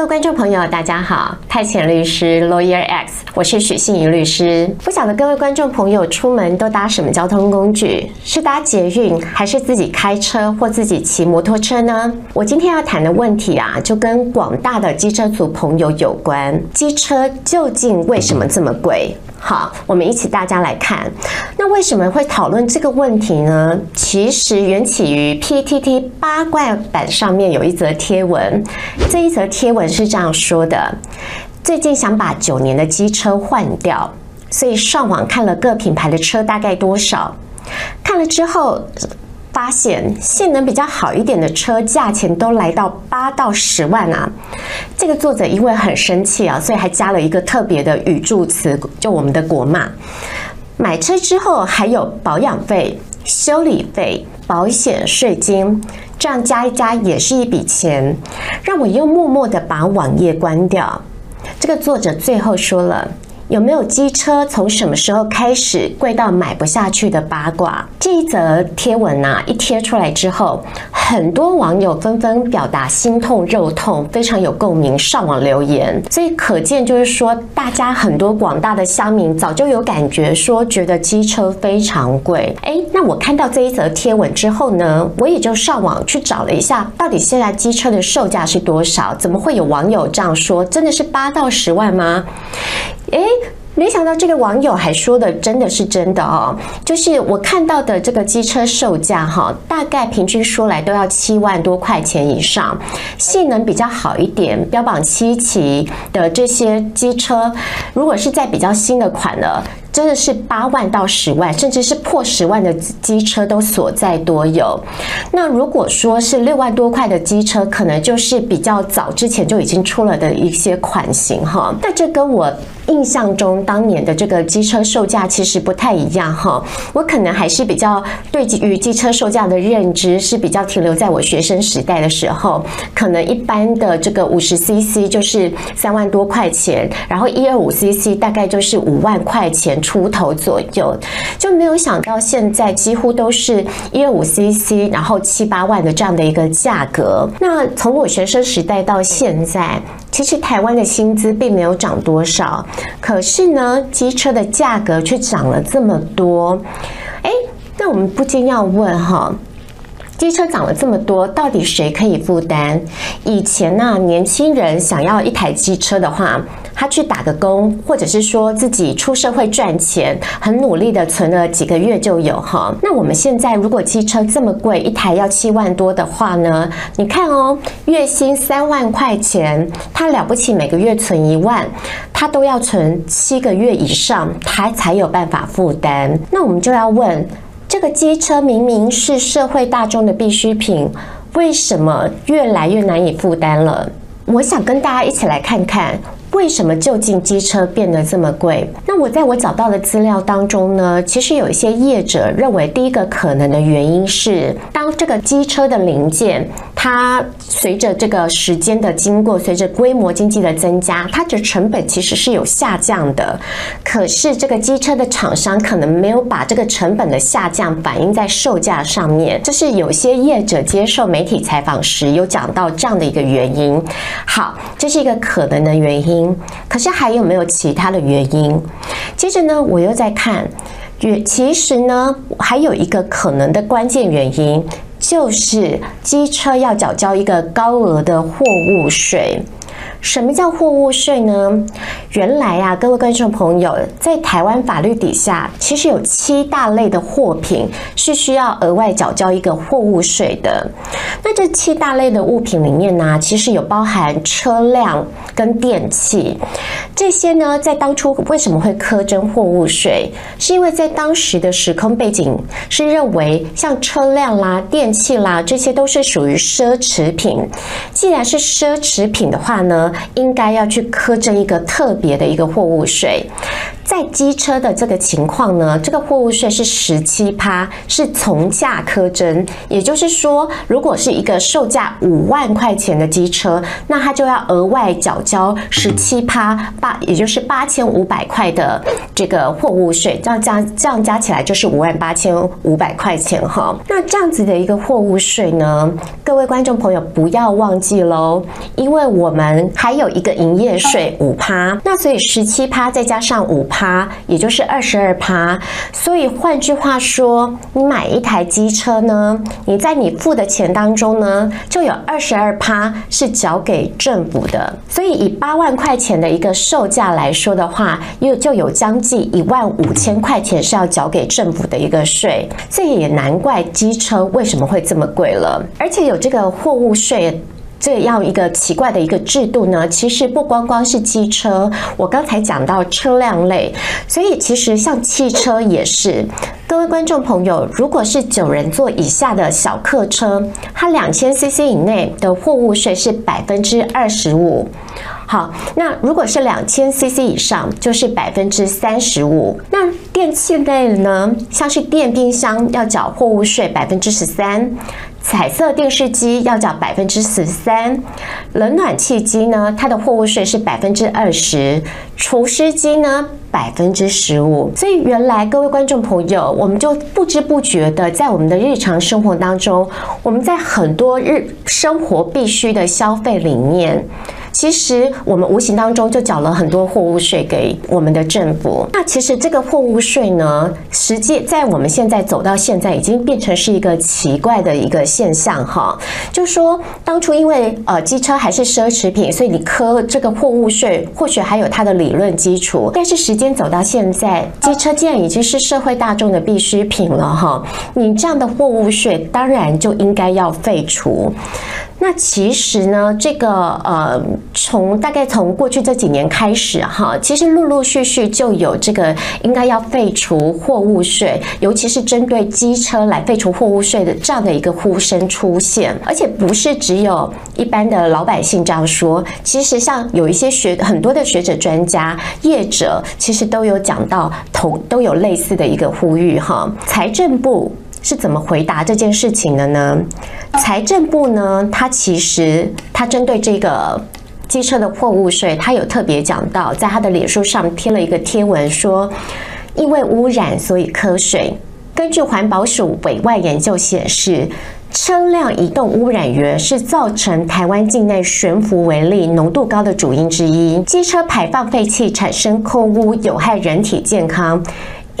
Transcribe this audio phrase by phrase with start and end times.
[0.00, 4.66] 各位观众朋友，大家好，派遣律师 Lawyer X，我是许信怡律师。
[4.82, 8.10] 不晓得各位观众朋友出门都搭什么交通工具？
[8.24, 12.10] 是搭捷运，还是自己开车或自己骑摩托车呢？
[12.32, 16.58] 我今天要谈的问题啊，就跟广大的机车族朋友有关。
[16.72, 19.14] 机车究竟为什么这么贵？
[19.42, 21.10] 好，我们一起大家来看。
[21.56, 23.76] 那为什么会讨论这个问题呢？
[23.94, 28.62] 其实缘起于 PTT 八卦版上面有一则贴文。
[29.08, 30.94] 这一则贴文是这样说的：
[31.64, 34.12] 最近想把九年的机车换掉，
[34.50, 37.34] 所以上网看了各品牌的车大概多少。
[38.04, 38.86] 看了之后。
[39.52, 44.30] 发现性能比较好一点的车，价钱都来到八到十万啊！
[44.96, 49.88] 这个作者因为很生气啊，所以还加了一个特别的语助词，就我们的国骂。
[50.76, 55.82] 买车之后还有保养费、修理费、保险、税金，
[56.18, 58.16] 这样加一加也是一笔钱，
[58.62, 61.02] 让我又默默的把网页关掉。
[61.58, 63.06] 这个作者最后说了。
[63.50, 67.84] 有没有机车从什么时候开始贵到买不下去的八卦？
[67.98, 76.00] 这一则贴文啊，一贴出来之后，很多网友纷纷表达心痛肉痛，非常有共鸣，上网留言。
[76.08, 82.54] 所以可见，就是说，大家很多广大的乡民早就有感觉，说觉得机车非常贵。
[82.62, 89.12] 哎，那我看到这一则贴文之后呢，我也就上网去找了一下，到底现在机车的售价是多少？
[89.16, 90.64] 怎么会有网友这样说？
[90.64, 92.24] 真的是八到十万吗？
[93.10, 93.24] 诶，
[93.74, 102.78] 没想到这个网友还说的真的是真的哦，就是我看到的这个机车售价哈，大概平均说来都要七万多块钱以上，
[103.18, 107.52] 性能比较好一点，标榜七期的这些机车，
[107.94, 109.62] 如果是在比较新的款的。
[109.92, 114.78] 真的是八万到十万，甚至是破十万的机车都所在多有。
[115.32, 121.74] 那如果说是六万多块的机车，可能就是比较早之前就已经出了的一些款型哈。
[121.82, 122.52] 但这跟我
[122.86, 126.62] 印象中当年的这个机车售价其实不太一样哈。
[126.92, 132.64] 我可能还是比较对于机车售价的认知是比较停留在我学生时代的时候，
[132.94, 139.79] 可能一般的这个五十 CC 就是三万多块钱，然后一二五 CC 大概就是五万块钱。
[139.80, 140.96] 出头左右，
[141.38, 147.28] 就没有想到现在几乎都是一二五 CC，然后七八万的这样的一个价格。
[147.40, 149.80] 那从我学生时代到现在，
[150.10, 152.64] 其实台湾的薪资并没有涨多少，
[153.00, 156.60] 可是呢，机车的价格却涨了这么多。
[157.22, 157.30] 哎，
[157.78, 159.34] 那我们不禁要问哈，
[160.18, 162.80] 机车涨了这么多，到底谁可以负担？
[163.24, 166.40] 以前呢，年轻人想要一台机车的话，
[166.80, 172.74] 他去打个工，或者是说自己出社会赚钱，很努力的存了几个月就有哈。
[172.82, 176.70] 那我们现在如果机车这么贵，一台要七万多的话呢？
[176.96, 181.68] 你看哦，月薪三万块钱，他了不起每个月存一万，
[182.14, 186.18] 他都要存七个月以上，他才有办法负担。
[186.30, 187.28] 那我们就要问，
[187.68, 190.90] 这个机车明明是社会大众的必需品，
[191.34, 193.86] 为什么越来越难以负担了？
[194.24, 196.00] 我想跟大家一起来看看。
[196.32, 198.68] 为什么就近机车变得这么贵？
[198.86, 206.48] 那我在我找到的资料当中呢，其实有一些业者认为，第一个可能的原因是，当这个机车的零件，
[206.82, 213.38] 它随着这个时间的经过，随着规模经济的增加，它的成本其实是有下降的。
[213.84, 223.78] 可是这个机车的厂商可能没有把这个成本的下降反映在售价上面，这是有些业者接受媒体采访时有讲到这样的一个原因。
[224.24, 226.34] 好，这是一个可能的原因。
[226.66, 228.58] 可是还有没有其他的原因？
[229.18, 230.48] 接着呢，我又在看，
[231.26, 234.64] 其实呢，还有一个可能的关键原因，
[235.00, 239.42] 就是机车要缴交一个高额的货物税。
[240.00, 241.64] 什么叫货物税呢？
[242.12, 250.66] 原来啊，各位观众朋友，在台湾法律底下，其实有七大类的货品是需要额外缴交一个货物税的。
[251.22, 256.38] 那这七大类的物品里面呢，其实有包含车辆跟电器。
[256.96, 260.10] 这些呢，在当初为什么会苛征货物税？
[260.38, 262.36] 是因为在当时的时空背景
[262.68, 267.46] 是认为，像车辆啦、电器啦，这些都是属于奢侈品。
[267.92, 273.24] 既然是奢侈品的话呢，应该要去苛征一个特别的一个货物税。
[273.90, 279.44] 在机车的这个情况呢，这个货物税是十七趴，是从价课征。
[279.68, 288.80] 也就是说，如果是一个售价五万块钱的机车，那它就要额外缴交十七趴八，也就是八千五百块的
[289.12, 290.20] 这个货物税。
[290.22, 292.32] 这样加这样加起来就是五万八千
[292.62, 293.76] 五百块钱哈。
[293.88, 295.92] 那这样子的一个货物税呢，
[296.22, 298.40] 各位观众朋友不要忘记喽，
[298.76, 305.58] 因为我们还有一个营业税五趴，那所以十七趴再加上五趴，趴也就是二十二趴。
[305.90, 314.78] 所以换句话说，你买一台机车呢，你在你付的钱当中呢，就有二十二趴是缴给政府的。
[314.86, 322.46] 所以以八万块钱的一个售价来说的话，又就有将近一万五千块钱是要缴给政府的一个税。
[322.68, 327.42] 这也难怪机车为什么会这么贵了，而且有这个货物税。
[327.80, 333.74] 这样一个奇怪的一个制度呢，其实不光光是机车，我刚才讲到车辆类，
[334.06, 336.24] 所以其实像汽车也是。
[336.68, 344.68] 各位观众朋友，如果是九人座以下的小客车，它两千 CC 以内的货物税是百分之二十五。
[345.26, 349.58] 好，那如果是两千 CC 以上，就是百分之三十五。
[349.70, 354.70] 那电器类呢，像是电冰箱要缴货物税百分之十三。
[355.22, 358.02] 彩色电视机要缴百分之十三，
[358.54, 361.82] 冷暖气机呢，它的货物税是百分之二十，
[362.16, 364.70] 除湿机呢百分之十五。
[364.76, 369.88] 所以原来各位观众朋友，我们就不知不觉的在我们的日常生活当中，
[370.22, 374.06] 我们在很多日生活必须的消费里面。
[374.52, 378.84] 其实我们无形当中就缴了很多货物税给我们的政府。
[378.92, 385.96] 那其实这个货物税呢，实际在我们现在走到现在，已经变成是一个奇怪的一个现象哈。
[386.32, 392.90] 就说，当初因为呃机车还是奢侈品，所以你课这个货物税，或许还有它的理论基础。
[392.92, 397.64] 但是实间走到现在，机车既然已经是社会大众的必需品了哈，
[397.94, 401.32] 你这样的货物税当然就应该要废除。
[402.02, 403.48] 那其实呢，这个
[403.84, 404.18] 呃，
[404.54, 427.70] 从大概从过去这几年开始哈，其实陆陆续续就有这个应该要废除货物税，尤其是针对机车来废除货物税的这样的一个呼声出现，而且不是只有一般的老百姓这样说，其实像有一些学很多的学者、专家、业者，其实都有讲到，同都有类似的一个呼吁哈，财政部。
[428.02, 429.98] 是怎么回答这件事情的呢？
[430.58, 434.00] 财政部呢，它其实它针对这个
[434.48, 439.10] 机车的货物税，它有特别讲到，在它的脸书上贴了一个贴文说，
[439.74, 441.54] 因为污染所以课税。
[441.94, 444.48] 根据环保署委外研究显示，
[444.90, 450.82] 车辆移动污染源是造成台湾境内悬浮微粒浓度高的主因之一。
[450.84, 454.62] 机车排放废气产生空污，有害人体健康。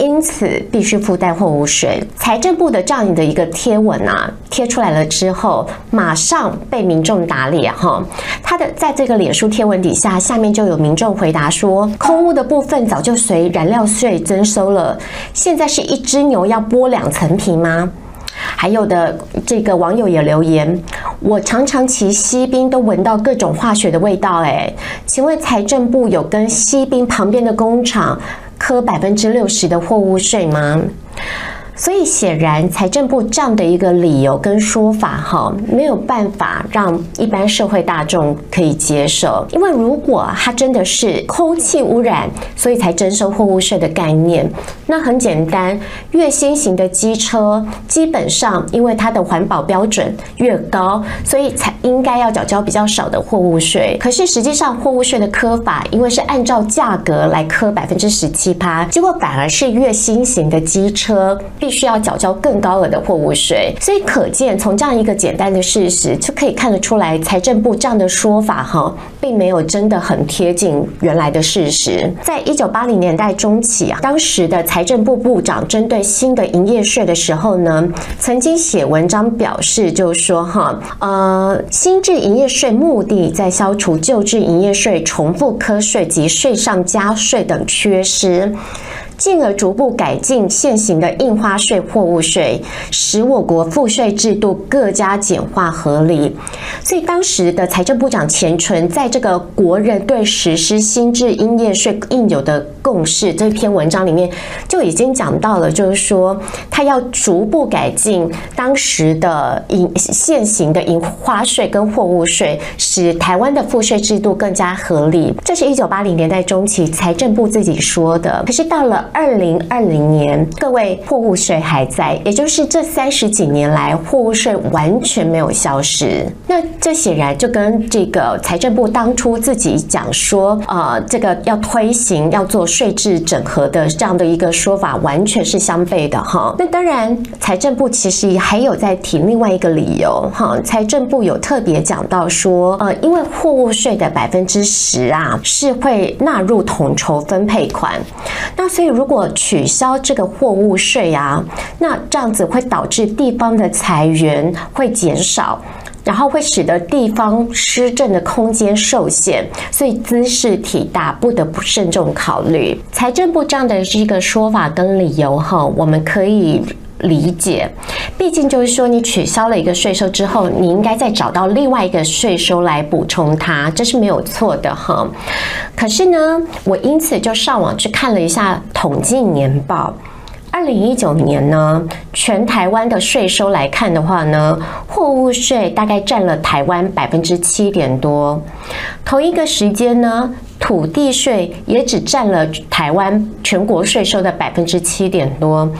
[0.00, 2.02] 因此，必须附带货物税。
[2.16, 8.02] 财政部的这样的一个贴文啊，贴出来了之后，马上被民众打脸哈。
[8.42, 14.98] 他的在这个脸书贴文底下，下面就有民众回答说，空污的部分早就随燃料税征收了，
[15.34, 17.90] 现在是一只牛要剥两层皮吗？
[18.56, 20.82] 还有的这个网友也留言，
[21.20, 24.72] 我常常骑西滨都闻到各种化学的味道，哎，
[25.04, 28.18] 请问财政部有跟西滨旁边的工厂
[28.70, 30.80] 喝百分之六十的货物税吗？
[31.80, 39.46] 所以显然，财政部这样的一个理由跟说法，哈，没有办法让一般社会大众可以接受。
[39.50, 44.46] 因为如果它真的是空气污染，所以才征收货物税的概念，
[44.88, 45.80] 那很简单，
[46.10, 53.96] 越新型的机车，基本上因为它的环保标准越高，所以才应该要缴交比较少的货物税。
[53.98, 61.40] 可是实际上，货物税的课法，因为是按照价格来课百分之十七趴，结果反而是越新型的机车
[61.70, 72.12] 需要缴交更高额的货物税，所以可见从这样一个简单的事实就可以看得出来，财政部这样的说法哈，并没有真的很贴近原来的事实。
[72.22, 88.52] 在一九八零年代中期啊，当时的财政部部长针对新的营业税的时候呢，曾经写文章表示，就是说哈，呃，新制营业税目的在消除旧制营业税重复课税及税上加税等缺失。
[89.20, 92.58] 进而逐步改进现行的印花税、货物税，
[92.90, 96.34] 使我国赋税制度更加简化合理。
[96.82, 104.30] 所以当时的财政部长钱纯在这个国人对实施新制营业税应有的共识这篇文章里面
[104.66, 115.34] 就已经讲到了，就是说他要逐步改进当时的印现行的印花税跟货物税，使台湾的赋税制度更加合理。
[115.44, 118.42] 这是一九八零年代中期财政部自己说的。
[118.46, 126.26] 可是到了二零二零年，各位货物税还在，也就是这三十几年来货物税完全没有消失。
[126.46, 136.54] 那这显然就跟这个财政部当初自己讲说，呃，这个要推行要做税制整合的这样的一个说法，完全是相悖的哈。
[136.58, 140.58] 那当然，财政部其实还有在提另外一个理由哈。
[140.62, 148.00] 财政部有特别讲到说，呃，因为货物税的百分之十啊是会纳入统筹分配款，
[148.56, 151.42] 那所以如如果取消这个货物税啊，
[151.78, 155.58] 那这样子会导致地方的裁员会减少。
[156.02, 162.78] 然后会使得地方施政的空间受限，所以兹事体大，不得不慎重考虑。
[162.90, 166.62] 财政部这样的一个说法跟理由哈，我们可以
[167.00, 167.70] 理解。
[168.16, 175.06] 毕竟就是说，你取消了一个税收之后，你应该再找到另外一个税收来补充它，这是没有错的哈。
[175.76, 179.94] 可是呢，我因此就上网去看了一下统计年报。
[180.52, 181.80] 二零一九年呢，
[182.12, 188.42] 全台湾的税收来看的话呢，货物税大概占了台湾百分之七点多。
[189.04, 190.28] 同一个时间呢，
[190.58, 195.70] 土地税也只占了台湾全国税收的百分之七点多。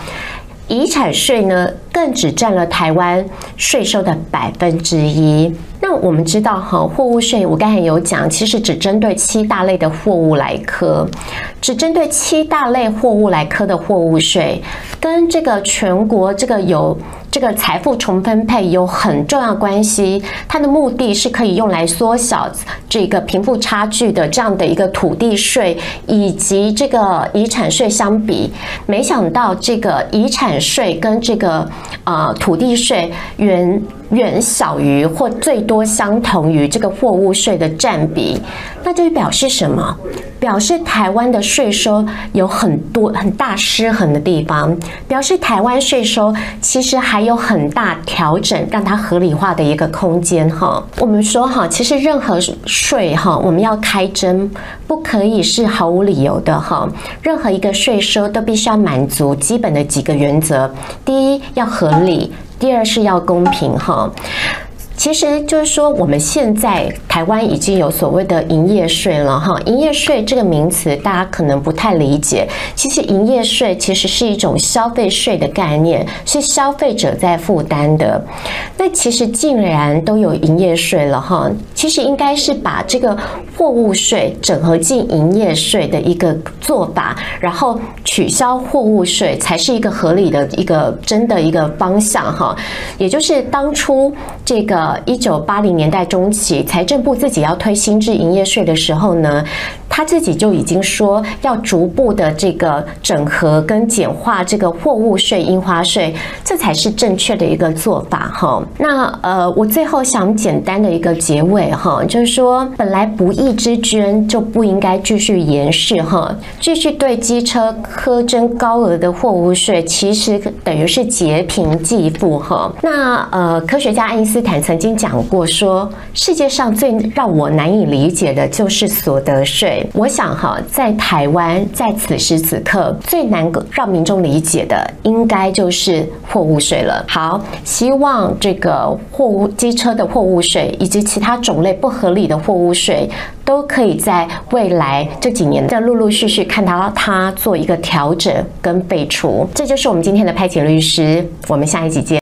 [0.70, 3.24] 遗产税呢，更只占了台湾
[3.56, 5.52] 税收的百分之一。
[5.80, 11.04] 那我们知道哈，货物税我刚才有讲，其实只针对七大类的货物来科，
[11.60, 14.62] 只针对七大类货物来科的货物税，
[15.00, 16.96] 跟这个全国这个有。
[17.30, 22.50] 这个财富重分配有很重要关系，它的目的是可以用来缩小
[22.88, 28.52] 这个贫富差距的这样的一个土地税以及这个遗产税相比，
[28.86, 31.68] 没想到这个遗产税跟这个
[32.02, 38.40] 呃土地税远远小于或最多相同于这个货物税的占比，
[38.84, 39.96] 那就表示什么？
[40.38, 44.74] 表示台湾的税收有很多很大失衡的地方，
[45.06, 50.82] 表示台湾税收其实还有很大调整让它合理化的一个空间哈。
[50.98, 54.50] 我们说哈，其实任何税哈，我们要开征
[54.86, 56.88] 不可以是毫无理由的哈。
[57.20, 60.70] 任何一个税收都必须要满足基本的几个原则：
[61.04, 64.10] 第一要合理，第二是要公平哈。
[65.00, 69.58] 其实就是说，我们现在台湾已经有所谓的营业税了哈。
[69.64, 72.46] 营业税这个名词大家可能不太理解。
[72.74, 78.22] 其实营业税其实是一种消费税的概念，是消费者在负担的。
[78.76, 83.16] 那其实竟然都有营业税了哈，其实应该是把这个
[83.56, 92.54] 货物税整合进营业税的一个做法，然后取消货物税才是一个合理的一个真的一个方向哈。
[92.98, 94.14] 也就是当初
[94.44, 94.89] 这个。
[95.04, 99.44] 一九八零年代中期，财政部自己要推新制营业税的时候呢，
[99.88, 108.62] 他自己就已经说要逐步的这个整合跟简化这个货物税、印花税，这才是正确的一个做法哈。
[108.78, 122.72] 那呃，我最后想简单的一个结尾哈，就是说本来不义之捐就不应该继续延续哈，继续对机车苛征高额的货物税，其实等于是劫贫济富哈。
[122.82, 129.86] 那呃，科学家爱因斯坦曾已经讲过说，世界上最让我难以理解的就是所得税。
[129.92, 137.04] 我想哈，在台湾在此时此刻最难让民众理解的，应该就是货物税了。
[137.06, 143.06] 好，希望这个货物机车的货物税以及其他种类不合理的货物税，
[143.44, 149.46] 都可以在未来这几年再陆陆续续看到它做一个调整跟废除。
[149.54, 152.18] 这就是我们今天的派遣律师，我们下一集见。